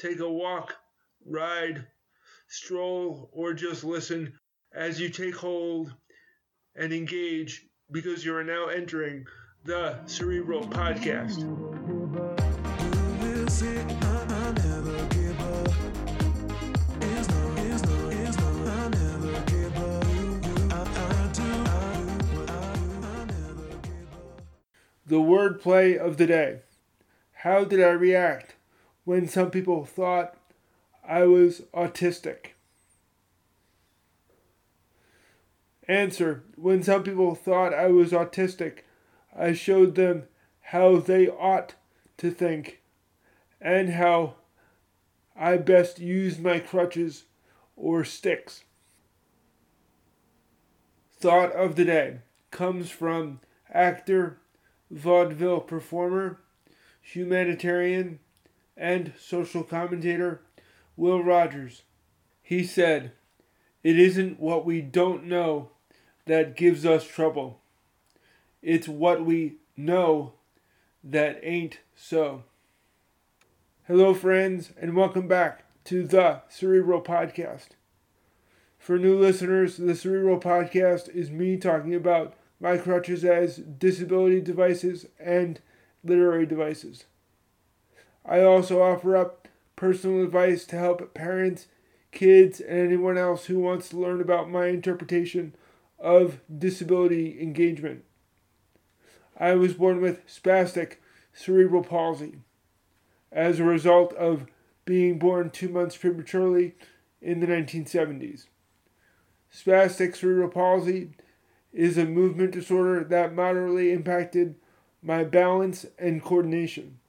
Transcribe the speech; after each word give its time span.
take 0.00 0.20
a 0.20 0.30
walk, 0.30 0.74
ride, 1.26 1.86
stroll, 2.48 3.28
or 3.32 3.52
just 3.52 3.84
listen 3.84 4.32
as 4.72 4.98
you 4.98 5.10
take 5.10 5.36
hold 5.36 5.92
and 6.74 6.92
engage 6.92 7.66
because 7.92 8.24
you 8.24 8.34
are 8.34 8.44
now 8.44 8.66
entering 8.66 9.26
the 9.64 9.98
Cerebral 10.06 10.62
Podcast. 10.62 11.40
The 25.04 25.16
wordplay 25.16 25.98
of 25.98 26.16
the 26.16 26.26
day. 26.26 26.60
How 27.32 27.64
did 27.64 27.82
I 27.82 27.90
react 27.90 28.54
when 29.04 29.28
some 29.28 29.50
people 29.50 29.84
thought 29.84 30.36
I 31.06 31.24
was 31.24 31.62
autistic? 31.74 32.54
Answer 35.88 36.44
When 36.56 36.82
some 36.82 37.02
people 37.02 37.34
thought 37.34 37.74
I 37.74 37.88
was 37.88 38.12
autistic, 38.12 38.80
I 39.36 39.52
showed 39.52 39.94
them 39.94 40.28
how 40.60 40.98
they 40.98 41.28
ought 41.28 41.74
to 42.18 42.30
think 42.30 42.80
and 43.60 43.90
how 43.90 44.34
I 45.36 45.56
best 45.56 45.98
use 45.98 46.38
my 46.38 46.60
crutches 46.60 47.24
or 47.76 48.04
sticks. 48.04 48.64
Thought 51.18 51.52
of 51.52 51.76
the 51.76 51.84
day 51.84 52.18
comes 52.50 52.90
from 52.90 53.40
actor, 53.72 54.38
vaudeville 54.90 55.60
performer, 55.60 56.40
humanitarian, 57.02 58.20
and 58.80 59.12
social 59.20 59.62
commentator 59.62 60.40
Will 60.96 61.22
Rogers. 61.22 61.82
He 62.42 62.64
said, 62.64 63.12
It 63.84 63.98
isn't 63.98 64.40
what 64.40 64.64
we 64.64 64.80
don't 64.80 65.24
know 65.24 65.68
that 66.26 66.56
gives 66.56 66.86
us 66.86 67.06
trouble. 67.06 67.60
It's 68.62 68.88
what 68.88 69.24
we 69.24 69.58
know 69.76 70.32
that 71.04 71.38
ain't 71.42 71.78
so. 71.94 72.44
Hello, 73.86 74.14
friends, 74.14 74.72
and 74.80 74.96
welcome 74.96 75.28
back 75.28 75.64
to 75.84 76.06
the 76.06 76.42
Cerebral 76.48 77.02
Podcast. 77.02 77.68
For 78.78 78.98
new 78.98 79.18
listeners, 79.18 79.76
the 79.76 79.94
Cerebral 79.94 80.40
Podcast 80.40 81.14
is 81.14 81.30
me 81.30 81.58
talking 81.58 81.94
about 81.94 82.34
my 82.58 82.78
crutches 82.78 83.24
as 83.24 83.56
disability 83.56 84.40
devices 84.40 85.06
and 85.18 85.60
literary 86.02 86.46
devices. 86.46 87.04
I 88.24 88.42
also 88.42 88.82
offer 88.82 89.16
up 89.16 89.48
personal 89.76 90.22
advice 90.22 90.66
to 90.66 90.76
help 90.76 91.14
parents, 91.14 91.66
kids, 92.12 92.60
and 92.60 92.78
anyone 92.78 93.16
else 93.16 93.46
who 93.46 93.58
wants 93.58 93.88
to 93.88 93.98
learn 93.98 94.20
about 94.20 94.50
my 94.50 94.66
interpretation 94.66 95.54
of 95.98 96.40
disability 96.56 97.40
engagement. 97.40 98.04
I 99.38 99.54
was 99.54 99.74
born 99.74 100.00
with 100.00 100.26
spastic 100.26 100.96
cerebral 101.32 101.82
palsy 101.82 102.40
as 103.32 103.58
a 103.58 103.64
result 103.64 104.12
of 104.14 104.46
being 104.84 105.18
born 105.18 105.50
two 105.50 105.68
months 105.68 105.96
prematurely 105.96 106.74
in 107.22 107.40
the 107.40 107.46
1970s. 107.46 108.46
Spastic 109.52 110.16
cerebral 110.16 110.48
palsy 110.48 111.10
is 111.72 111.96
a 111.96 112.04
movement 112.04 112.52
disorder 112.52 113.04
that 113.04 113.34
moderately 113.34 113.92
impacted 113.92 114.56
my 115.02 115.24
balance 115.24 115.86
and 115.98 116.22
coordination. 116.22 116.99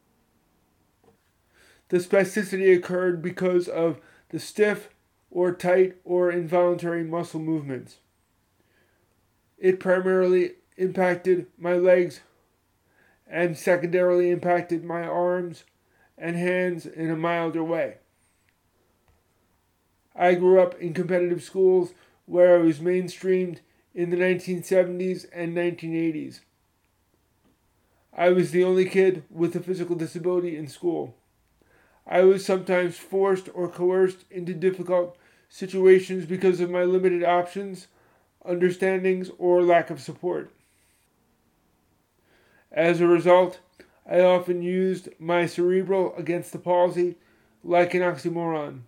The 1.91 1.97
spasticity 1.97 2.73
occurred 2.73 3.21
because 3.21 3.67
of 3.67 3.99
the 4.29 4.39
stiff 4.39 4.91
or 5.29 5.53
tight 5.53 5.97
or 6.05 6.31
involuntary 6.31 7.03
muscle 7.03 7.41
movements. 7.41 7.97
It 9.57 9.81
primarily 9.81 10.51
impacted 10.77 11.47
my 11.57 11.73
legs 11.73 12.21
and 13.29 13.57
secondarily 13.57 14.31
impacted 14.31 14.85
my 14.85 15.03
arms 15.03 15.65
and 16.17 16.37
hands 16.37 16.85
in 16.85 17.09
a 17.09 17.17
milder 17.17 17.61
way. 17.61 17.97
I 20.15 20.35
grew 20.35 20.61
up 20.61 20.79
in 20.79 20.93
competitive 20.93 21.43
schools 21.43 21.93
where 22.25 22.55
I 22.55 22.59
was 22.59 22.79
mainstreamed 22.79 23.59
in 23.93 24.11
the 24.11 24.17
1970s 24.17 25.25
and 25.33 25.57
1980s. 25.57 26.39
I 28.15 28.29
was 28.29 28.51
the 28.51 28.63
only 28.63 28.85
kid 28.85 29.23
with 29.29 29.57
a 29.57 29.59
physical 29.59 29.97
disability 29.97 30.55
in 30.55 30.69
school. 30.69 31.17
I 32.05 32.21
was 32.21 32.45
sometimes 32.45 32.97
forced 32.97 33.49
or 33.53 33.67
coerced 33.67 34.25
into 34.29 34.53
difficult 34.53 35.17
situations 35.49 36.25
because 36.25 36.59
of 36.59 36.69
my 36.69 36.83
limited 36.83 37.23
options 37.23 37.87
understandings, 38.45 39.29
or 39.37 39.63
lack 39.63 39.89
of 39.89 40.01
support. 40.01 40.51
As 42.71 43.01
a 43.01 43.07
result, 43.07 43.59
I 44.09 44.21
often 44.21 44.61
used 44.61 45.09
my 45.19 45.45
cerebral 45.45 46.15
against 46.15 46.51
the 46.51 46.59
palsy 46.59 47.17
like 47.63 47.93
an 47.93 48.01
oxymoron. 48.01 48.81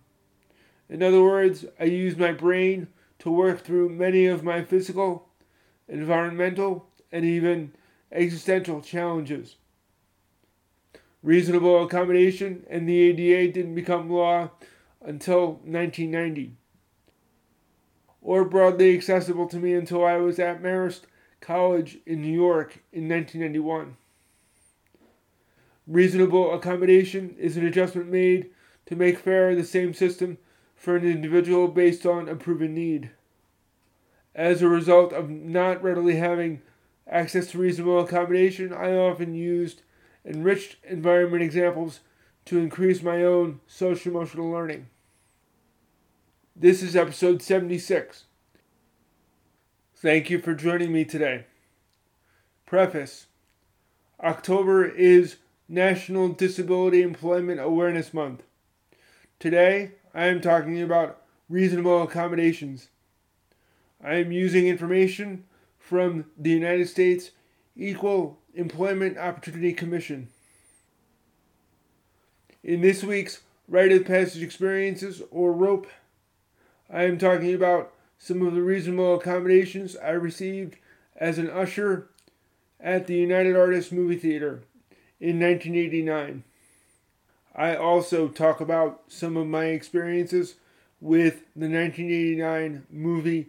In 0.88 1.02
other 1.02 1.22
words, 1.22 1.64
I 1.78 1.84
used 1.84 2.18
my 2.18 2.32
brain 2.32 2.88
to 3.20 3.30
work 3.30 3.60
through 3.60 3.90
many 3.90 4.26
of 4.26 4.42
my 4.42 4.64
physical, 4.64 5.28
environmental, 5.88 6.86
and 7.12 7.24
even 7.24 7.72
existential 8.10 8.80
challenges. 8.80 9.56
Reasonable 11.24 11.82
accommodation 11.82 12.66
and 12.68 12.86
the 12.86 13.00
ADA 13.00 13.50
didn't 13.50 13.74
become 13.74 14.10
law 14.10 14.50
until 15.00 15.54
1990 15.64 16.52
or 18.20 18.44
broadly 18.44 18.94
accessible 18.94 19.48
to 19.48 19.56
me 19.56 19.72
until 19.72 20.04
I 20.04 20.18
was 20.18 20.38
at 20.38 20.62
Marist 20.62 21.00
College 21.40 21.96
in 22.04 22.20
New 22.20 22.32
York 22.32 22.82
in 22.92 23.08
1991. 23.08 23.96
Reasonable 25.86 26.52
accommodation 26.52 27.34
is 27.38 27.56
an 27.56 27.64
adjustment 27.64 28.10
made 28.10 28.50
to 28.84 28.94
make 28.94 29.18
fair 29.18 29.54
the 29.54 29.64
same 29.64 29.94
system 29.94 30.36
for 30.76 30.94
an 30.94 31.06
individual 31.06 31.68
based 31.68 32.04
on 32.04 32.28
a 32.28 32.36
proven 32.36 32.74
need. 32.74 33.10
As 34.34 34.60
a 34.60 34.68
result 34.68 35.14
of 35.14 35.30
not 35.30 35.82
readily 35.82 36.16
having 36.16 36.60
access 37.08 37.46
to 37.52 37.58
reasonable 37.58 38.00
accommodation, 38.00 38.74
I 38.74 38.94
often 38.94 39.34
used 39.34 39.80
enriched 40.24 40.76
environment 40.84 41.42
examples 41.42 42.00
to 42.46 42.58
increase 42.58 43.02
my 43.02 43.22
own 43.22 43.60
social 43.66 44.12
emotional 44.12 44.50
learning. 44.50 44.86
This 46.56 46.82
is 46.82 46.94
episode 46.94 47.42
76. 47.42 48.24
Thank 49.96 50.30
you 50.30 50.38
for 50.38 50.54
joining 50.54 50.92
me 50.92 51.04
today. 51.04 51.46
Preface 52.66 53.26
October 54.22 54.84
is 54.84 55.36
National 55.68 56.28
Disability 56.28 57.02
Employment 57.02 57.60
Awareness 57.60 58.14
Month. 58.14 58.42
Today, 59.38 59.92
I 60.14 60.26
am 60.26 60.40
talking 60.40 60.80
about 60.80 61.22
reasonable 61.48 62.02
accommodations. 62.02 62.88
I 64.02 64.14
am 64.14 64.32
using 64.32 64.66
information 64.66 65.44
from 65.78 66.26
the 66.38 66.50
United 66.50 66.88
States 66.88 67.30
Equal 67.76 68.38
Employment 68.54 69.18
Opportunity 69.18 69.72
Commission. 69.72 70.28
In 72.62 72.80
this 72.82 73.02
week's 73.02 73.40
Rite 73.66 73.90
of 73.90 74.04
Passage 74.04 74.42
Experiences, 74.42 75.22
or 75.32 75.52
ROPE, 75.52 75.88
I 76.88 77.02
am 77.02 77.18
talking 77.18 77.52
about 77.52 77.92
some 78.16 78.46
of 78.46 78.54
the 78.54 78.62
reasonable 78.62 79.16
accommodations 79.16 79.96
I 79.96 80.10
received 80.10 80.76
as 81.16 81.36
an 81.38 81.50
usher 81.50 82.10
at 82.78 83.08
the 83.08 83.16
United 83.16 83.56
Artists 83.56 83.90
Movie 83.90 84.18
Theater 84.18 84.62
in 85.18 85.40
1989. 85.40 86.44
I 87.56 87.74
also 87.74 88.28
talk 88.28 88.60
about 88.60 89.02
some 89.08 89.36
of 89.36 89.48
my 89.48 89.66
experiences 89.66 90.54
with 91.00 91.40
the 91.56 91.68
1989 91.68 92.86
movie 92.88 93.48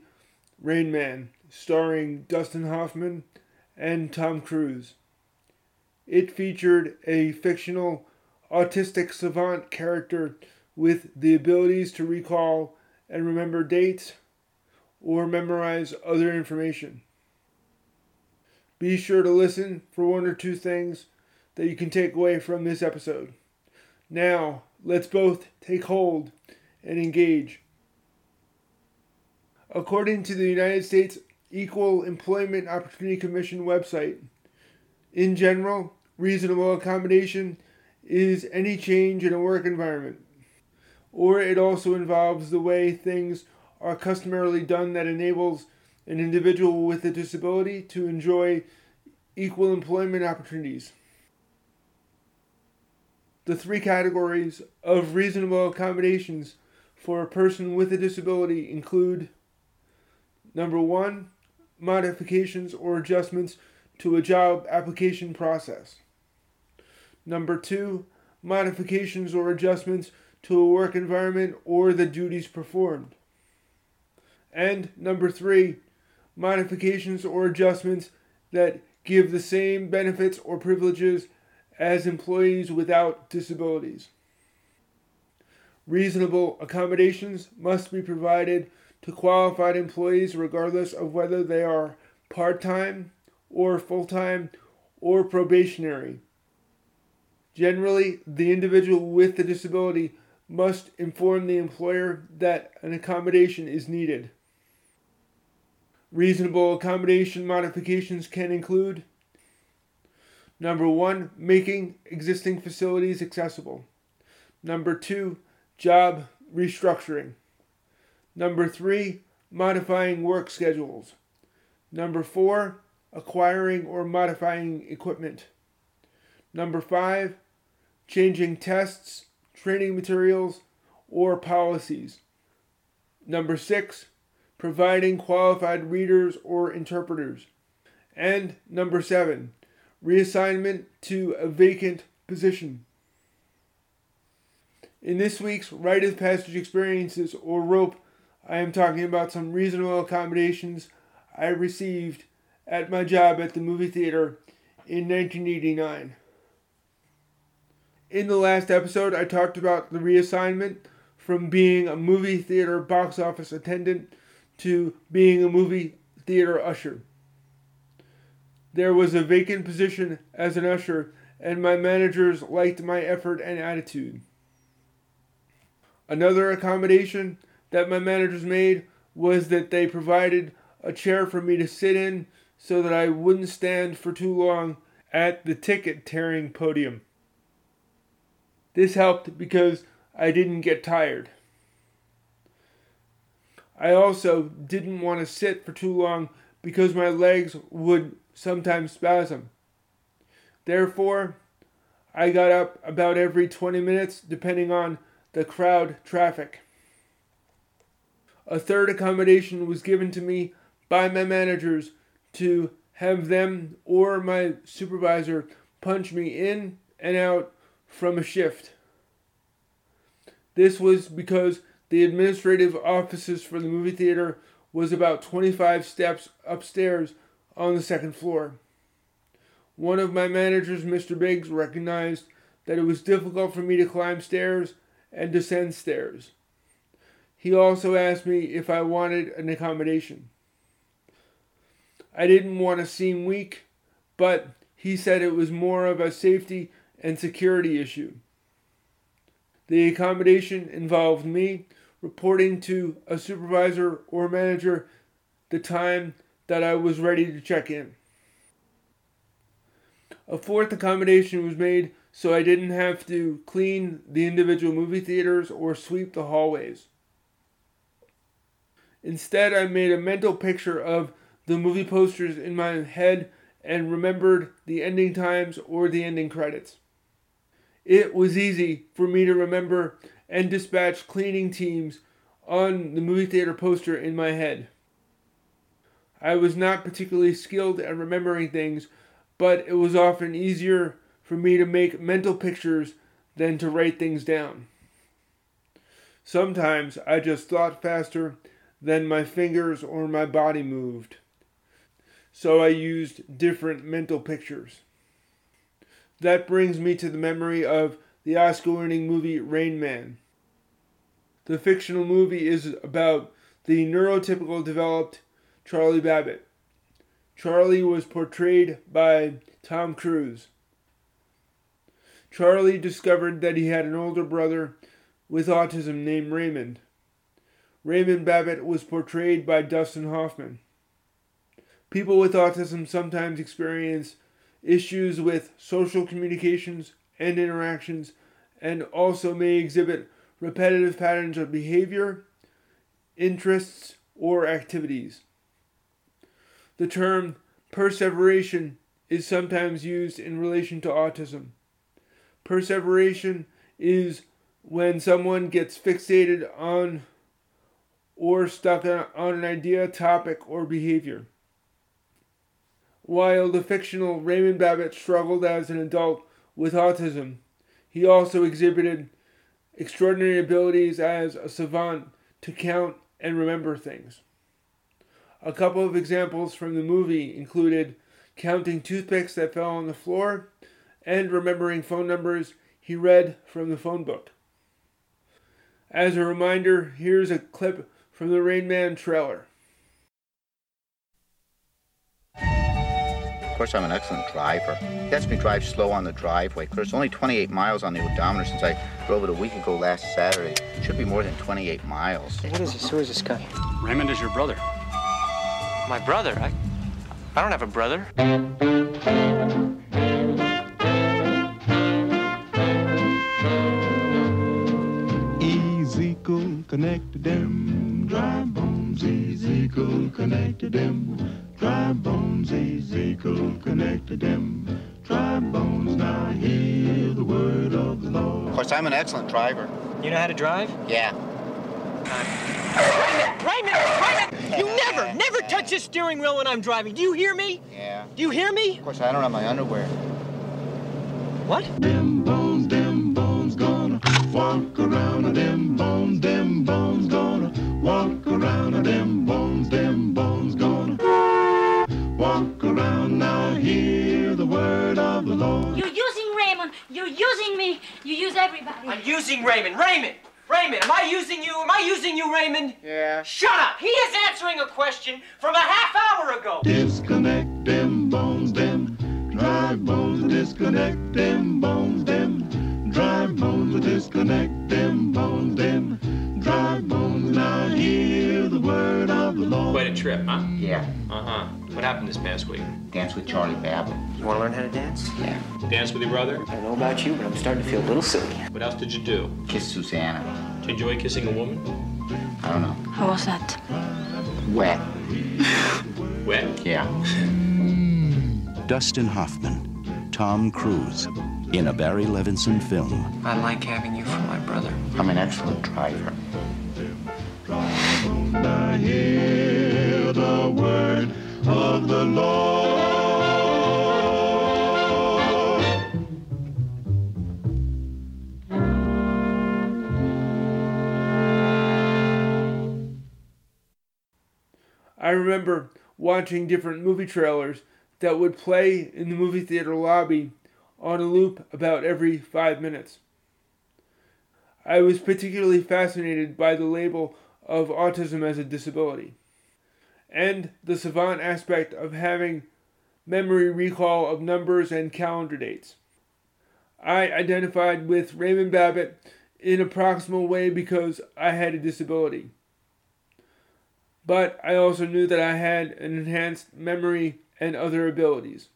Rain 0.60 0.92
Man, 0.92 1.30
starring 1.50 2.24
Dustin 2.24 2.68
Hoffman 2.68 3.24
and 3.78 4.12
Tom 4.12 4.42
Cruise. 4.42 4.94
It 6.08 6.32
featured 6.32 6.98
a 7.06 7.32
fictional 7.32 8.06
autistic 8.52 9.12
savant 9.12 9.72
character 9.72 10.38
with 10.76 11.10
the 11.16 11.34
abilities 11.34 11.92
to 11.94 12.06
recall 12.06 12.78
and 13.10 13.26
remember 13.26 13.64
dates 13.64 14.14
or 15.02 15.28
memorize 15.28 15.94
other 16.06 16.34
information. 16.34 17.02
Be 18.78 18.98
sure 18.98 19.24
to 19.24 19.32
listen 19.32 19.84
for 19.92 20.06
one 20.06 20.26
or 20.28 20.34
two 20.34 20.56
things 20.56 21.06
that 21.56 21.68
you 21.68 21.76
can 21.76 21.90
take 21.90 22.14
away 22.14 22.40
from 22.40 22.64
this 22.64 22.82
episode. 22.82 23.34
Now, 24.10 24.64
let's 24.84 25.08
both 25.08 25.48
take 25.62 25.86
hold 25.86 26.32
and 26.84 27.00
engage. 27.00 27.62
According 29.70 30.24
to 30.24 30.36
the 30.36 30.50
United 30.50 30.86
States 30.86 31.18
Equal 31.56 32.04
Employment 32.04 32.68
Opportunity 32.68 33.16
Commission 33.16 33.62
website, 33.62 34.18
in 35.14 35.38
general, 35.38 35.94
reasonable 36.18 36.74
accommodation 36.74 37.56
is 38.04 38.46
any 38.52 38.76
change 38.76 39.24
in 39.24 39.32
a 39.32 39.40
work 39.40 39.66
environment. 39.66 40.20
or 41.14 41.40
it 41.40 41.58
also 41.58 41.96
involves 41.96 42.50
the 42.50 42.60
way 42.60 42.92
things 42.92 43.46
are 43.80 43.96
customarily 43.96 44.62
done 44.64 44.92
that 44.92 45.08
enables 45.08 45.68
an 46.06 46.20
individual 46.20 46.86
with 46.86 47.06
a 47.06 47.10
disability 47.10 47.82
to 47.82 48.06
enjoy 48.06 48.62
equal 49.38 49.72
employment 49.72 50.26
opportunities. 50.26 50.92
The 53.46 53.56
three 53.56 53.80
categories 53.80 54.62
of 54.84 55.16
reasonable 55.16 55.70
accommodations 55.70 56.56
for 56.96 57.22
a 57.22 57.28
person 57.28 57.76
with 57.76 57.94
a 57.94 57.98
disability 57.98 58.70
include 58.70 59.30
number 60.54 60.82
one, 60.82 61.30
modifications 61.80 62.74
or 62.74 62.98
adjustments 62.98 63.58
to 64.00 64.16
a 64.16 64.22
job 64.22 64.66
application 64.70 65.34
process. 65.34 65.96
Number 67.26 67.58
two, 67.58 68.06
modifications 68.44 69.34
or 69.34 69.50
adjustments 69.50 70.12
to 70.44 70.60
a 70.60 70.68
work 70.68 70.96
environment 70.96 71.56
or 71.66 71.94
the 71.94 72.06
duties 72.06 72.48
performed. 72.48 73.16
And 74.54 74.90
number 74.96 75.32
three, 75.32 75.78
modifications 76.36 77.26
or 77.26 77.46
adjustments 77.46 78.12
that 78.52 78.82
give 79.04 79.32
the 79.32 79.40
same 79.40 79.90
benefits 79.90 80.40
or 80.40 80.58
privileges 80.58 81.28
as 81.78 82.08
employees 82.08 82.72
without 82.72 83.30
disabilities. 83.30 84.10
Reasonable 85.88 86.58
accommodations 86.62 87.50
must 87.58 87.92
be 87.92 88.02
provided 88.02 88.72
to 89.06 89.12
qualified 89.12 89.78
employees 89.78 90.36
regardless 90.36 90.92
of 90.92 91.14
whether 91.14 91.44
they 91.44 91.64
are 91.64 91.96
part 92.30 92.60
time 92.60 93.12
or 93.50 93.78
full 93.78 94.06
time 94.06 94.50
or 95.00 95.24
probationary. 95.24 96.20
Generally, 97.54 98.20
the 98.26 98.52
individual 98.52 99.12
with 99.12 99.38
the 99.38 99.44
disability 99.44 100.16
must 100.50 100.90
inform 100.98 101.48
the 101.48 101.58
employer 101.58 102.28
that 102.38 102.72
an 102.82 102.94
accommodation 102.94 103.68
is 103.68 103.88
needed. 103.88 104.32
Reasonable 106.12 106.76
accommodation 106.76 107.46
modifications 107.46 108.28
can 108.28 108.52
include 108.52 109.04
Number 110.60 110.88
one, 110.88 111.32
making 111.38 111.96
existing 112.06 112.62
facilities 112.62 113.22
accessible. 113.22 113.86
Number 114.64 114.96
two, 114.96 115.38
job 115.78 116.28
restructuring. 116.54 117.34
Number 118.36 118.68
three, 118.68 119.22
modifying 119.50 120.24
work 120.24 120.50
schedules. 120.50 121.14
Number 121.92 122.24
four, 122.24 122.82
acquiring 123.14 123.86
or 123.86 124.04
modifying 124.04 124.86
equipment. 124.90 125.46
Number 126.54 126.82
five, 126.82 127.36
changing 128.08 128.58
tests, 128.58 129.26
training 129.54 129.96
materials, 129.96 130.62
or 131.10 131.38
policies. 131.38 132.20
Number 133.26 133.56
six, 133.58 134.06
providing 134.58 135.18
qualified 135.18 135.90
readers 135.90 136.38
or 136.44 136.72
interpreters. 136.72 137.48
And 138.16 138.56
number 138.70 139.02
seven, 139.02 139.54
reassignment 140.06 140.86
to 141.02 141.32
a 141.34 141.48
vacant 141.48 142.04
position. 142.28 142.86
In 145.02 145.18
this 145.18 145.40
week's 145.40 145.72
Rite 145.72 146.04
of 146.04 146.18
Passage 146.18 146.56
Experiences 146.56 147.36
or 147.42 147.62
ROPE, 147.62 147.96
I 148.48 148.58
am 148.58 148.72
talking 148.72 149.04
about 149.04 149.32
some 149.32 149.52
reasonable 149.52 150.00
accommodations 150.00 150.90
I 151.36 151.48
received 151.48 152.26
at 152.68 152.92
my 152.92 153.04
job 153.04 153.40
at 153.40 153.54
the 153.54 153.60
movie 153.60 153.90
theater 153.90 154.40
in 154.86 155.08
1989. 155.08 156.16
In 158.12 158.28
the 158.28 158.38
last 158.38 158.70
episode, 158.70 159.16
I 159.16 159.26
talked 159.26 159.58
about 159.58 159.92
the 159.92 160.00
reassignment 160.00 160.78
from 161.18 161.50
being 161.50 161.88
a 161.88 161.96
movie 161.96 162.38
theater 162.38 162.80
box 162.80 163.18
office 163.18 163.52
attendant 163.52 164.14
to 164.60 164.94
being 165.12 165.44
a 165.44 165.50
movie 165.50 165.96
theater 166.26 166.62
usher. 166.62 167.02
There 168.74 168.94
was 168.94 169.16
a 169.16 169.24
vacant 169.24 169.66
position 169.66 170.20
as 170.34 170.56
an 170.56 170.66
usher, 170.66 171.14
and 171.40 171.62
my 171.62 171.78
managers 171.78 172.44
liked 172.44 172.82
my 172.82 173.02
effort 173.02 173.42
and 173.42 173.58
attitude. 173.58 174.22
Another 176.08 176.52
accommodation 176.52 177.40
that 177.76 177.90
my 177.90 178.00
managers 178.00 178.46
made 178.46 178.86
was 179.14 179.50
that 179.50 179.70
they 179.70 179.86
provided 179.86 180.54
a 180.82 180.94
chair 180.94 181.28
for 181.28 181.42
me 181.42 181.58
to 181.58 181.68
sit 181.68 181.94
in 181.94 182.26
so 182.58 182.82
that 182.82 182.94
I 182.94 183.10
wouldn't 183.10 183.50
stand 183.50 183.98
for 183.98 184.14
too 184.14 184.34
long 184.34 184.78
at 185.12 185.46
the 185.46 185.56
ticket 185.56 186.06
tearing 186.06 186.54
podium. 186.54 187.02
This 188.76 188.94
helped 188.94 189.38
because 189.38 189.84
I 190.18 190.32
didn't 190.32 190.62
get 190.62 190.86
tired. 190.86 191.30
I 193.78 193.92
also 193.92 194.44
didn't 194.44 195.02
want 195.02 195.20
to 195.20 195.26
sit 195.26 195.66
for 195.66 195.74
too 195.74 196.02
long 196.02 196.30
because 196.62 196.96
my 196.96 197.10
legs 197.10 197.58
would 197.70 198.16
sometimes 198.34 198.94
spasm. 198.94 199.50
Therefore, 200.64 201.36
I 202.14 202.30
got 202.30 202.54
up 202.54 202.80
about 202.86 203.18
every 203.18 203.50
20 203.50 203.82
minutes 203.82 204.22
depending 204.22 204.72
on 204.72 204.98
the 205.34 205.44
crowd 205.44 205.98
traffic. 206.06 206.62
A 208.48 208.60
third 208.60 208.90
accommodation 208.90 209.68
was 209.68 209.82
given 209.82 210.12
to 210.12 210.22
me 210.22 210.54
by 210.88 211.10
my 211.10 211.24
managers 211.24 211.92
to 212.34 212.72
have 212.94 213.28
them 213.28 213.78
or 213.86 214.22
my 214.22 214.54
supervisor 214.64 215.48
punch 215.82 216.14
me 216.14 216.48
in 216.48 216.78
and 217.00 217.18
out 217.18 217.52
from 217.88 218.18
a 218.18 218.24
shift. 218.24 218.72
This 220.56 220.80
was 220.80 221.08
because 221.08 221.62
the 221.90 222.04
administrative 222.04 222.76
offices 222.76 223.44
for 223.44 223.60
the 223.60 223.68
movie 223.68 223.92
theater 223.92 224.38
was 224.72 224.92
about 224.92 225.22
25 225.22 225.86
steps 225.86 226.30
upstairs 226.46 227.14
on 227.58 227.76
the 227.76 227.82
second 227.82 228.16
floor. 228.16 228.56
One 229.76 230.00
of 230.00 230.14
my 230.14 230.28
managers, 230.28 230.84
Mr. 230.84 231.18
Biggs, 231.18 231.50
recognized 231.50 232.26
that 232.66 232.78
it 232.78 232.84
was 232.84 233.02
difficult 233.02 233.54
for 233.54 233.62
me 233.62 233.78
to 233.78 233.86
climb 233.86 234.22
stairs 234.22 234.74
and 235.12 235.32
descend 235.32 235.76
stairs. 235.76 236.32
He 237.38 237.54
also 237.54 237.96
asked 237.96 238.26
me 238.26 238.40
if 238.42 238.70
I 238.70 238.82
wanted 238.82 239.30
an 239.34 239.50
accommodation. 239.50 240.30
I 242.18 242.28
didn't 242.28 242.60
want 242.60 242.80
to 242.80 242.86
seem 242.86 243.26
weak, 243.26 243.64
but 244.18 244.50
he 244.76 244.96
said 244.96 245.22
it 245.22 245.36
was 245.36 245.52
more 245.52 245.86
of 245.86 246.00
a 246.00 246.12
safety 246.12 246.72
and 247.02 247.20
security 247.20 247.80
issue. 247.80 248.14
The 249.68 249.88
accommodation 249.88 250.70
involved 250.70 251.26
me 251.26 251.66
reporting 252.02 252.62
to 252.62 252.98
a 253.08 253.18
supervisor 253.18 254.02
or 254.08 254.30
manager 254.30 254.88
the 255.50 255.60
time 255.60 256.14
that 256.48 256.64
I 256.64 256.76
was 256.76 257.00
ready 257.00 257.26
to 257.26 257.42
check 257.42 257.70
in. 257.72 257.96
A 260.28 260.38
fourth 260.38 260.72
accommodation 260.72 261.46
was 261.46 261.56
made 261.56 261.92
so 262.12 262.34
I 262.34 262.44
didn't 262.44 262.70
have 262.70 263.06
to 263.08 263.42
clean 263.46 264.02
the 264.08 264.26
individual 264.26 264.74
movie 264.74 265.02
theaters 265.02 265.52
or 265.52 265.76
sweep 265.76 266.14
the 266.14 266.24
hallways. 266.24 266.88
Instead, 269.06 269.54
I 269.54 269.68
made 269.68 269.92
a 269.92 270.00
mental 270.00 270.36
picture 270.36 270.80
of 270.80 271.14
the 271.46 271.60
movie 271.60 271.86
posters 271.86 272.40
in 272.40 272.56
my 272.56 272.82
head 272.82 273.30
and 273.64 273.92
remembered 273.92 274.50
the 274.66 274.82
ending 274.82 275.14
times 275.14 275.60
or 275.68 275.88
the 275.88 276.04
ending 276.04 276.28
credits. 276.28 276.78
It 277.86 278.16
was 278.16 278.36
easy 278.36 278.88
for 278.96 279.08
me 279.08 279.24
to 279.26 279.36
remember 279.36 280.00
and 280.28 280.50
dispatch 280.50 281.06
cleaning 281.06 281.52
teams 281.52 282.00
on 282.48 282.96
the 282.96 283.02
movie 283.02 283.28
theater 283.28 283.54
poster 283.54 283.96
in 283.96 284.16
my 284.16 284.32
head. 284.32 284.70
I 286.20 286.36
was 286.36 286.58
not 286.58 286.84
particularly 286.84 287.36
skilled 287.36 287.80
at 287.80 287.96
remembering 287.96 288.50
things, 288.50 288.88
but 289.38 289.68
it 289.68 289.74
was 289.76 289.96
often 289.96 290.34
easier 290.34 290.98
for 291.22 291.38
me 291.38 291.58
to 291.58 291.66
make 291.68 292.02
mental 292.02 292.34
pictures 292.34 292.94
than 293.36 293.60
to 293.60 293.70
write 293.70 294.00
things 294.00 294.24
down. 294.24 294.66
Sometimes 296.24 296.98
I 297.06 297.20
just 297.20 297.48
thought 297.50 297.84
faster 297.84 298.38
than 298.86 299.08
my 299.08 299.24
fingers 299.24 299.84
or 299.84 300.08
my 300.08 300.28
body 300.28 300.62
moved. 300.62 301.18
So 302.32 302.60
I 302.60 302.68
used 302.68 303.36
different 303.36 303.84
mental 303.84 304.20
pictures. 304.20 304.82
That 306.22 306.48
brings 306.48 306.80
me 306.80 306.94
to 306.96 307.10
the 307.10 307.18
memory 307.18 307.66
of 307.66 307.98
the 308.24 308.38
Oscar 308.38 308.74
winning 308.74 309.08
movie 309.08 309.40
Rain 309.40 309.80
Man. 309.80 310.20
The 311.46 311.58
fictional 311.58 312.06
movie 312.06 312.48
is 312.48 312.76
about 312.84 313.34
the 313.64 313.92
neurotypical 313.92 314.64
developed 314.64 315.22
Charlie 315.66 316.00
Babbitt. 316.00 316.48
Charlie 317.36 317.84
was 317.84 318.06
portrayed 318.06 318.78
by 318.92 319.36
Tom 319.64 319.96
Cruise. 319.96 320.50
Charlie 322.30 322.78
discovered 322.78 323.42
that 323.42 323.58
he 323.58 323.68
had 323.68 323.86
an 323.86 323.96
older 323.96 324.24
brother 324.24 324.76
with 325.28 325.48
autism 325.48 326.04
named 326.04 326.32
Raymond. 326.32 326.80
Raymond 327.86 328.26
Babbitt 328.26 328.66
was 328.66 328.84
portrayed 328.84 329.46
by 329.46 329.62
Dustin 329.62 330.10
Hoffman. 330.10 330.58
People 331.92 332.18
with 332.18 332.34
autism 332.34 332.88
sometimes 332.88 333.40
experience 333.40 334.16
issues 334.64 335.22
with 335.22 335.52
social 335.56 336.08
communications 336.08 336.94
and 337.20 337.38
interactions 337.38 338.14
and 338.60 338.82
also 338.82 339.36
may 339.36 339.58
exhibit 339.58 340.10
repetitive 340.40 340.98
patterns 340.98 341.38
of 341.38 341.52
behavior, 341.52 342.26
interests, 343.16 343.98
or 344.16 344.48
activities. 344.48 345.22
The 346.78 346.88
term 346.88 347.36
perseveration 347.72 348.80
is 349.10 349.28
sometimes 349.28 349.86
used 349.86 350.18
in 350.18 350.40
relation 350.40 350.82
to 350.82 350.90
autism. 350.90 351.50
Perseveration 352.44 353.46
is 353.78 354.24
when 354.64 355.00
someone 355.00 355.50
gets 355.50 355.78
fixated 355.78 356.50
on 356.58 357.04
or 358.16 358.48
stuck 358.48 358.86
on 358.86 359.34
an 359.34 359.46
idea, 359.46 359.88
topic, 359.88 360.50
or 360.50 360.66
behavior. 360.66 361.28
While 363.02 363.50
the 363.50 363.64
fictional 363.64 364.20
Raymond 364.20 364.58
Babbitt 364.58 364.94
struggled 364.94 365.46
as 365.46 365.70
an 365.70 365.80
adult 365.80 366.24
with 366.56 366.74
autism, 366.74 367.38
he 367.90 368.06
also 368.06 368.44
exhibited 368.44 369.10
extraordinary 369.78 370.40
abilities 370.40 371.00
as 371.00 371.36
a 371.36 371.50
savant 371.50 372.08
to 372.42 372.52
count 372.52 372.96
and 373.20 373.38
remember 373.38 373.78
things. 373.78 374.22
A 375.42 375.54
couple 375.54 375.86
of 375.86 375.96
examples 375.96 376.56
from 376.56 376.74
the 376.74 376.82
movie 376.82 377.38
included 377.38 377.96
counting 378.36 378.82
toothpicks 378.82 379.36
that 379.36 379.54
fell 379.54 379.70
on 379.70 379.88
the 379.88 379.94
floor 379.94 380.50
and 381.06 381.32
remembering 381.32 381.82
phone 381.82 382.08
numbers 382.08 382.54
he 382.80 382.96
read 382.96 383.38
from 383.46 383.70
the 383.70 383.78
phone 383.78 384.04
book. 384.04 384.32
As 385.92 386.18
a 386.18 386.26
reminder, 386.26 386.94
here's 386.98 387.32
a 387.32 387.40
clip 387.40 387.90
from 388.16 388.30
the 388.32 388.42
Rain 388.42 388.68
Man 388.68 388.96
trailer. 388.96 389.46
Of 392.38 393.58
course, 393.58 393.76
I'm 393.76 393.84
an 393.84 393.92
excellent 393.92 394.26
driver. 394.32 394.76
He 394.76 395.10
lets 395.10 395.28
me 395.28 395.38
drive 395.38 395.64
slow 395.64 395.92
on 395.92 396.04
the 396.04 396.12
driveway. 396.12 396.68
There's 396.74 396.94
only 396.94 397.10
28 397.10 397.50
miles 397.50 397.84
on 397.84 397.94
the 397.94 398.02
odometer 398.02 398.46
since 398.46 398.64
I 398.64 398.78
drove 399.08 399.24
it 399.24 399.30
a 399.30 399.34
week 399.34 399.54
ago 399.54 399.78
last 399.78 400.14
Saturday. 400.16 400.56
It 400.78 400.84
should 400.84 400.98
be 400.98 401.06
more 401.06 401.24
than 401.24 401.36
28 401.38 401.86
miles. 401.86 402.42
What 402.44 402.60
is 402.60 402.74
this? 402.74 402.90
Who 402.90 403.00
is 403.00 403.08
this 403.10 403.22
guy? 403.22 403.46
Raymond 403.82 404.10
is 404.10 404.20
your 404.20 404.30
brother. 404.32 404.56
My 405.88 406.02
brother? 406.06 406.38
I, 406.40 406.52
I 407.36 407.42
don't 407.42 407.52
have 407.52 407.62
a 407.62 407.68
brother. 407.68 408.06
Ezekiel 419.76 420.10
connected 420.12 420.72
them 420.72 421.18
dry 421.60 421.92
bones. 421.92 422.50
Ezekiel 422.50 423.56
connected 423.62 424.22
them 424.22 424.80
dry 425.04 425.38
bones. 425.42 425.98
Now 425.98 426.32
hear 426.32 427.14
the 427.14 427.24
word 427.26 427.74
of 427.74 428.02
the 428.02 428.10
Lord. 428.10 428.48
Of 428.48 428.56
course, 428.56 428.72
I'm 428.72 428.88
an 428.88 428.94
excellent 428.94 429.28
driver. 429.28 429.70
You 430.02 430.12
know 430.12 430.18
how 430.18 430.28
to 430.28 430.34
drive? 430.34 430.72
Yeah. 430.88 431.12
Raymond! 432.06 433.44
Raymond! 433.44 434.32
Raymond! 434.32 434.58
You 434.58 434.66
never, 434.78 435.14
never 435.18 435.40
touch 435.50 435.72
the 435.72 435.80
steering 435.80 436.20
wheel 436.20 436.38
when 436.38 436.48
I'm 436.48 436.62
driving. 436.62 436.94
Do 436.94 437.02
you 437.02 437.12
hear 437.12 437.36
me? 437.36 437.60
Yeah. 437.74 438.06
Do 438.16 438.22
you 438.22 438.30
hear 438.30 438.54
me? 438.54 438.78
Of 438.78 438.84
course, 438.86 439.02
I 439.02 439.12
don't 439.12 439.24
have 439.24 439.32
my 439.32 439.46
underwear. 439.46 439.88
What? 441.48 441.66
Them 441.82 442.24
bones, 442.24 442.70
them 442.70 443.14
bones 443.14 443.58
gonna 443.58 444.00
walk 444.32 444.80
around. 444.80 445.36
Them 445.36 445.65
You 458.06 458.14
use 458.14 458.36
everybody. 458.36 458.88
I'm 458.88 459.02
using 459.04 459.44
Raymond. 459.44 459.80
Raymond! 459.80 460.14
Raymond, 460.48 460.84
am 460.84 460.92
I 460.92 461.08
using 461.10 461.42
you? 461.42 461.52
Am 461.56 461.72
I 461.72 461.80
using 461.80 462.16
you, 462.16 462.32
Raymond? 462.32 462.76
Yeah. 462.84 463.24
Shut 463.24 463.60
up! 463.60 463.80
He 463.80 463.88
is 463.88 464.16
answering 464.30 464.60
a 464.60 464.68
question 464.68 465.24
from 465.40 465.56
a 465.56 465.60
half 465.60 465.96
hour 465.96 466.40
ago. 466.40 466.62
Disconnect 466.64 467.66
them 467.66 468.12
bones, 468.12 468.54
them 468.54 468.96
dry 469.36 469.76
bones. 469.76 470.32
Disconnect 470.32 471.14
them 471.14 471.60
bones, 471.60 472.06
them 472.06 472.92
dry 472.92 473.26
bones. 473.26 473.84
Disconnect 473.84 474.70
them 474.70 475.12
bones, 475.12 475.56
them 475.56 475.75
trip, 480.06 480.24
huh? 480.28 480.44
Yeah. 480.56 480.86
Uh 481.10 481.24
huh. 481.24 481.46
What 481.74 481.84
happened 481.84 482.08
this 482.08 482.18
past 482.18 482.48
week? 482.48 482.62
Dance 482.92 483.16
with 483.16 483.26
Charlie 483.26 483.56
Babbitt. 483.56 483.96
You 484.20 484.26
want 484.26 484.38
to 484.38 484.44
learn 484.44 484.54
how 484.54 484.62
to 484.62 484.70
dance? 484.70 485.10
Yeah. 485.18 485.42
Dance 485.68 485.94
with 485.94 486.04
your 486.04 486.12
brother? 486.12 486.44
I 486.48 486.54
don't 486.54 486.64
know 486.64 486.74
about 486.74 487.04
you, 487.04 487.16
but 487.16 487.26
I'm 487.26 487.36
starting 487.36 487.64
to 487.64 487.70
feel 487.72 487.82
a 487.82 487.88
little 487.88 488.04
silly. 488.04 488.36
What 488.52 488.62
else 488.62 488.76
did 488.76 488.94
you 488.94 489.02
do? 489.04 489.32
Kiss 489.48 489.68
Susanna. 489.68 490.22
Did 490.62 490.80
you 490.80 490.90
enjoy 490.90 491.02
kissing 491.02 491.28
a 491.28 491.32
woman? 491.32 491.58
I 492.44 492.52
don't 492.52 492.62
know. 492.62 492.92
How 492.92 493.08
was 493.08 493.26
that? 493.26 493.60
Wet. 494.50 494.80
Wet? 496.28 496.64
Yeah. 496.64 496.86
Dustin 498.68 499.08
Hoffman, 499.08 500.12
Tom 500.12 500.52
Cruise, 500.52 501.08
in 501.52 501.66
a 501.66 501.74
Barry 501.74 502.06
Levinson 502.06 502.62
film. 502.62 502.94
I 503.26 503.36
like 503.40 503.64
having 503.64 503.96
you 503.96 504.06
for 504.06 504.20
my 504.20 504.38
brother. 504.42 504.72
I'm 505.00 505.10
an 505.10 505.18
excellent 505.18 505.64
driver. 505.64 506.14
Remember 525.16 525.70
watching 525.98 526.48
different 526.48 526.84
movie 526.84 527.06
trailers 527.06 527.62
that 528.00 528.20
would 528.20 528.38
play 528.38 528.92
in 528.94 529.10
the 529.10 529.16
movie 529.16 529.42
theater 529.42 529.76
lobby 529.76 530.32
on 530.80 531.00
a 531.00 531.06
loop 531.06 531.46
about 531.54 531.84
every 531.84 532.18
five 532.18 532.62
minutes. 532.62 533.00
I 534.66 534.82
was 534.82 535.00
particularly 535.00 535.62
fascinated 535.62 536.36
by 536.36 536.56
the 536.56 536.66
label 536.66 537.16
of 537.46 537.70
autism 537.70 538.28
as 538.28 538.38
a 538.38 538.44
disability 538.44 539.14
and 540.10 540.50
the 540.64 540.78
savant 540.78 541.22
aspect 541.22 541.74
of 541.74 541.92
having 541.92 542.44
memory 543.06 543.52
recall 543.52 544.08
of 544.08 544.22
numbers 544.22 544.72
and 544.72 544.92
calendar 544.92 545.38
dates. 545.38 545.76
I 546.82 547.12
identified 547.12 547.88
with 547.88 548.16
Raymond 548.16 548.52
Babbitt 548.52 548.98
in 549.40 549.60
a 549.60 549.66
proximal 549.66 550.28
way 550.28 550.50
because 550.50 551.02
I 551.18 551.32
had 551.32 551.54
a 551.54 551.60
disability. 551.60 552.30
But 554.06 554.40
I 554.44 554.56
also 554.56 554.86
knew 554.86 555.08
that 555.08 555.20
I 555.20 555.36
had 555.36 555.72
an 555.72 555.98
enhanced 555.98 556.54
memory 556.54 557.20
and 557.40 557.56
other 557.56 557.88
abilities. 557.88 558.50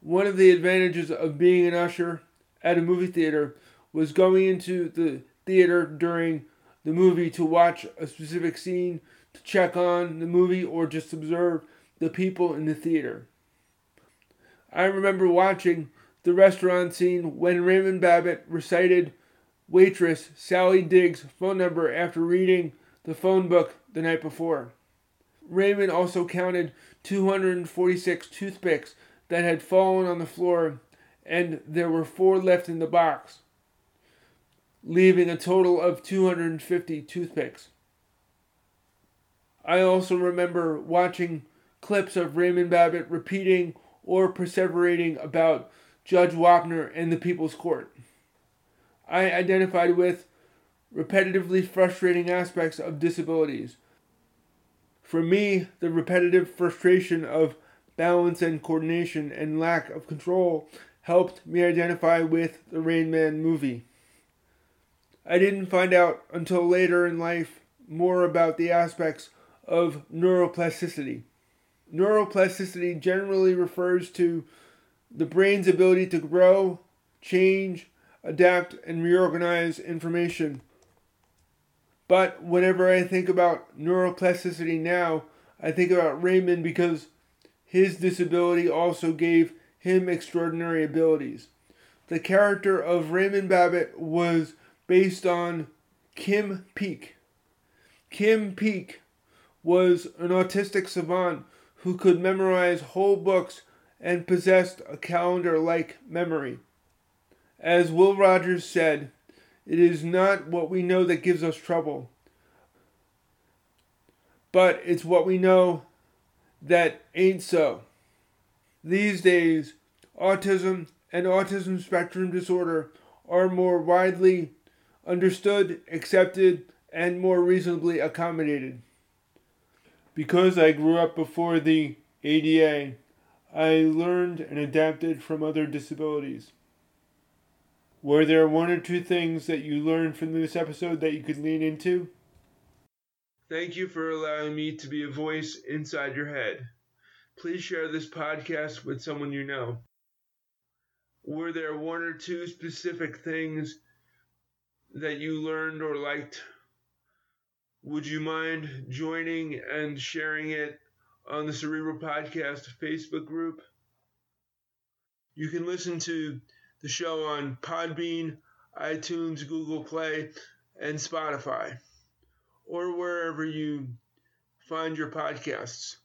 One 0.00 0.26
of 0.26 0.36
the 0.36 0.50
advantages 0.50 1.10
of 1.10 1.38
being 1.38 1.66
an 1.66 1.74
usher 1.74 2.22
at 2.62 2.78
a 2.78 2.82
movie 2.82 3.08
theater 3.08 3.56
was 3.92 4.12
going 4.12 4.44
into 4.44 4.88
the 4.88 5.22
theater 5.44 5.86
during 5.86 6.44
the 6.84 6.92
movie 6.92 7.30
to 7.30 7.44
watch 7.44 7.86
a 7.98 8.06
specific 8.06 8.56
scene, 8.56 9.00
to 9.32 9.42
check 9.42 9.76
on 9.76 10.20
the 10.20 10.26
movie, 10.26 10.62
or 10.62 10.86
just 10.86 11.12
observe 11.12 11.64
the 11.98 12.08
people 12.08 12.54
in 12.54 12.66
the 12.66 12.74
theater. 12.74 13.26
I 14.72 14.84
remember 14.84 15.26
watching 15.26 15.90
the 16.22 16.34
restaurant 16.34 16.94
scene 16.94 17.38
when 17.38 17.64
Raymond 17.64 18.00
Babbitt 18.00 18.44
recited 18.48 19.12
waitress 19.68 20.30
Sally 20.36 20.82
Dibbs' 20.82 21.24
phone 21.38 21.58
number 21.58 21.92
after 21.92 22.20
reading 22.20 22.72
the 23.04 23.14
phone 23.14 23.48
book 23.48 23.74
the 23.96 24.02
night 24.02 24.20
before. 24.20 24.74
Raymond 25.48 25.90
also 25.90 26.26
counted 26.26 26.72
246 27.02 28.28
toothpicks 28.28 28.94
that 29.28 29.42
had 29.42 29.62
fallen 29.62 30.06
on 30.06 30.18
the 30.18 30.26
floor, 30.26 30.80
and 31.24 31.62
there 31.66 31.88
were 31.88 32.04
four 32.04 32.38
left 32.38 32.68
in 32.68 32.78
the 32.78 32.86
box, 32.86 33.38
leaving 34.84 35.30
a 35.30 35.36
total 35.36 35.80
of 35.80 36.02
250 36.02 37.02
toothpicks. 37.02 37.68
I 39.64 39.80
also 39.80 40.14
remember 40.16 40.78
watching 40.78 41.46
clips 41.80 42.16
of 42.16 42.36
Raymond 42.36 42.68
Babbitt 42.68 43.10
repeating 43.10 43.74
or 44.04 44.30
perseverating 44.30 45.22
about 45.24 45.70
Judge 46.04 46.32
Wapner 46.32 46.92
and 46.94 47.10
the 47.10 47.16
People's 47.16 47.54
Court. 47.54 47.96
I 49.08 49.32
identified 49.32 49.96
with 49.96 50.26
repetitively 50.94 51.66
frustrating 51.66 52.30
aspects 52.30 52.78
of 52.78 52.98
disabilities. 52.98 53.78
For 55.06 55.22
me, 55.22 55.68
the 55.78 55.88
repetitive 55.88 56.50
frustration 56.50 57.24
of 57.24 57.54
balance 57.96 58.42
and 58.42 58.60
coordination 58.60 59.30
and 59.30 59.60
lack 59.60 59.88
of 59.88 60.08
control 60.08 60.68
helped 61.02 61.46
me 61.46 61.62
identify 61.62 62.22
with 62.22 62.68
the 62.72 62.80
Rain 62.80 63.08
Man 63.08 63.40
movie. 63.40 63.84
I 65.24 65.38
didn't 65.38 65.66
find 65.66 65.94
out 65.94 66.24
until 66.32 66.66
later 66.66 67.06
in 67.06 67.20
life 67.20 67.60
more 67.86 68.24
about 68.24 68.58
the 68.58 68.72
aspects 68.72 69.30
of 69.64 70.02
neuroplasticity. 70.12 71.22
Neuroplasticity 71.94 72.98
generally 72.98 73.54
refers 73.54 74.10
to 74.10 74.44
the 75.08 75.24
brain's 75.24 75.68
ability 75.68 76.08
to 76.08 76.18
grow, 76.18 76.80
change, 77.20 77.86
adapt, 78.24 78.74
and 78.84 79.04
reorganize 79.04 79.78
information. 79.78 80.62
But 82.08 82.42
whenever 82.42 82.90
I 82.90 83.02
think 83.02 83.28
about 83.28 83.78
neuroplasticity 83.78 84.80
now, 84.80 85.24
I 85.60 85.72
think 85.72 85.90
about 85.90 86.22
Raymond 86.22 86.62
because 86.62 87.08
his 87.64 87.96
disability 87.96 88.68
also 88.68 89.12
gave 89.12 89.52
him 89.78 90.08
extraordinary 90.08 90.84
abilities. 90.84 91.48
The 92.08 92.20
character 92.20 92.80
of 92.80 93.10
Raymond 93.10 93.48
Babbitt 93.48 93.98
was 93.98 94.54
based 94.86 95.26
on 95.26 95.66
Kim 96.14 96.66
Peek. 96.74 97.16
Kim 98.10 98.54
Peek 98.54 99.02
was 99.62 100.06
an 100.18 100.28
autistic 100.28 100.88
savant 100.88 101.44
who 101.76 101.96
could 101.96 102.20
memorize 102.20 102.80
whole 102.80 103.16
books 103.16 103.62
and 104.00 104.26
possessed 104.26 104.80
a 104.88 104.96
calendar 104.96 105.58
like 105.58 105.98
memory. 106.08 106.60
As 107.58 107.90
Will 107.90 108.14
Rogers 108.14 108.64
said, 108.64 109.10
it 109.66 109.78
is 109.78 110.04
not 110.04 110.46
what 110.46 110.70
we 110.70 110.82
know 110.82 111.04
that 111.04 111.22
gives 111.22 111.42
us 111.42 111.56
trouble, 111.56 112.10
but 114.52 114.80
it's 114.84 115.04
what 115.04 115.26
we 115.26 115.38
know 115.38 115.82
that 116.62 117.02
ain't 117.14 117.42
so. 117.42 117.82
These 118.82 119.20
days, 119.20 119.74
autism 120.20 120.88
and 121.12 121.26
autism 121.26 121.82
spectrum 121.82 122.30
disorder 122.30 122.90
are 123.28 123.48
more 123.48 123.78
widely 123.78 124.52
understood, 125.06 125.80
accepted, 125.90 126.64
and 126.92 127.20
more 127.20 127.42
reasonably 127.42 127.98
accommodated. 127.98 128.80
Because 130.14 130.56
I 130.56 130.72
grew 130.72 130.96
up 130.96 131.14
before 131.14 131.60
the 131.60 131.96
ADA, 132.22 132.94
I 133.54 133.68
learned 133.92 134.40
and 134.40 134.58
adapted 134.58 135.22
from 135.22 135.42
other 135.42 135.66
disabilities. 135.66 136.52
Were 138.06 138.24
there 138.24 138.46
one 138.46 138.70
or 138.70 138.78
two 138.78 139.02
things 139.02 139.46
that 139.46 139.64
you 139.64 139.82
learned 139.82 140.16
from 140.16 140.32
this 140.32 140.54
episode 140.54 141.00
that 141.00 141.12
you 141.12 141.24
could 141.24 141.38
lean 141.38 141.60
into? 141.60 142.08
Thank 143.48 143.74
you 143.74 143.88
for 143.88 144.10
allowing 144.10 144.54
me 144.54 144.76
to 144.76 144.86
be 144.86 145.02
a 145.02 145.10
voice 145.10 145.58
inside 145.68 146.14
your 146.14 146.28
head. 146.28 146.68
Please 147.36 147.64
share 147.64 147.90
this 147.90 148.08
podcast 148.08 148.84
with 148.84 149.02
someone 149.02 149.32
you 149.32 149.42
know. 149.42 149.78
Were 151.24 151.50
there 151.50 151.76
one 151.76 152.02
or 152.02 152.12
two 152.12 152.46
specific 152.46 153.24
things 153.24 153.76
that 154.94 155.18
you 155.18 155.42
learned 155.42 155.82
or 155.82 155.96
liked? 155.96 156.40
Would 157.82 158.06
you 158.06 158.20
mind 158.20 158.86
joining 158.88 159.60
and 159.68 160.00
sharing 160.00 160.52
it 160.52 160.78
on 161.28 161.44
the 161.44 161.52
Cerebral 161.52 161.98
Podcast 161.98 162.68
Facebook 162.80 163.26
group? 163.26 163.62
You 165.34 165.48
can 165.48 165.66
listen 165.66 165.98
to 165.98 166.40
the 166.86 166.92
show 166.92 167.24
on 167.24 167.58
Podbean, 167.62 168.36
iTunes, 168.80 169.48
Google 169.48 169.82
Play, 169.82 170.30
and 170.80 170.96
Spotify, 170.96 171.76
or 172.64 172.96
wherever 172.96 173.44
you 173.44 173.88
find 174.68 174.96
your 174.96 175.10
podcasts. 175.10 175.96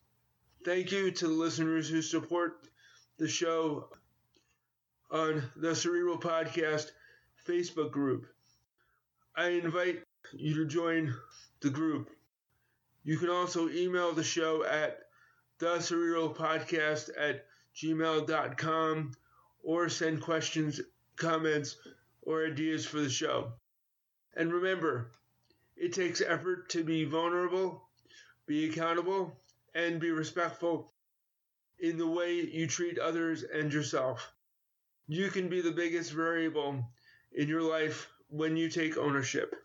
Thank 0.65 0.91
you 0.91 1.11
to 1.11 1.27
the 1.27 1.33
listeners 1.33 1.87
who 1.87 2.01
support 2.01 2.67
the 3.19 3.27
show 3.27 3.89
on 5.11 5.43
the 5.55 5.75
Cerebral 5.75 6.17
Podcast 6.17 6.87
Facebook 7.47 7.91
group. 7.91 8.25
I 9.35 9.49
invite 9.49 10.01
you 10.33 10.55
to 10.55 10.65
join 10.65 11.13
the 11.59 11.69
group. 11.69 12.09
You 13.03 13.19
can 13.19 13.29
also 13.29 13.69
email 13.69 14.13
the 14.13 14.23
show 14.23 14.63
at 14.63 14.97
the 15.59 15.79
cerebral 15.79 16.33
podcast 16.33 17.11
at 17.15 17.45
gmail.com 17.75 19.11
or 19.63 19.89
send 19.89 20.21
questions, 20.21 20.81
comments, 21.15 21.77
or 22.21 22.45
ideas 22.45 22.85
for 22.85 22.99
the 22.99 23.09
show. 23.09 23.53
And 24.35 24.53
remember, 24.53 25.11
it 25.75 25.93
takes 25.93 26.21
effort 26.21 26.69
to 26.69 26.83
be 26.83 27.05
vulnerable, 27.05 27.81
be 28.45 28.69
accountable, 28.69 29.35
and 29.73 29.99
be 29.99 30.11
respectful 30.11 30.91
in 31.79 31.97
the 31.97 32.07
way 32.07 32.35
you 32.35 32.67
treat 32.67 32.99
others 32.99 33.43
and 33.43 33.73
yourself. 33.73 34.31
You 35.07 35.29
can 35.29 35.49
be 35.49 35.61
the 35.61 35.71
biggest 35.71 36.11
variable 36.11 36.85
in 37.33 37.47
your 37.47 37.63
life 37.63 38.07
when 38.29 38.55
you 38.55 38.69
take 38.69 38.97
ownership. 38.97 39.55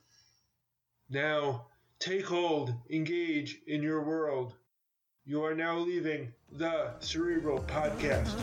Now, 1.08 1.66
take 2.00 2.26
hold, 2.26 2.74
engage 2.90 3.58
in 3.66 3.82
your 3.82 4.02
world. 4.02 4.54
You 5.24 5.44
are 5.44 5.54
now 5.54 5.78
leaving 5.78 6.32
the 6.50 6.92
Cerebral 7.00 7.60
Podcast. 7.60 8.34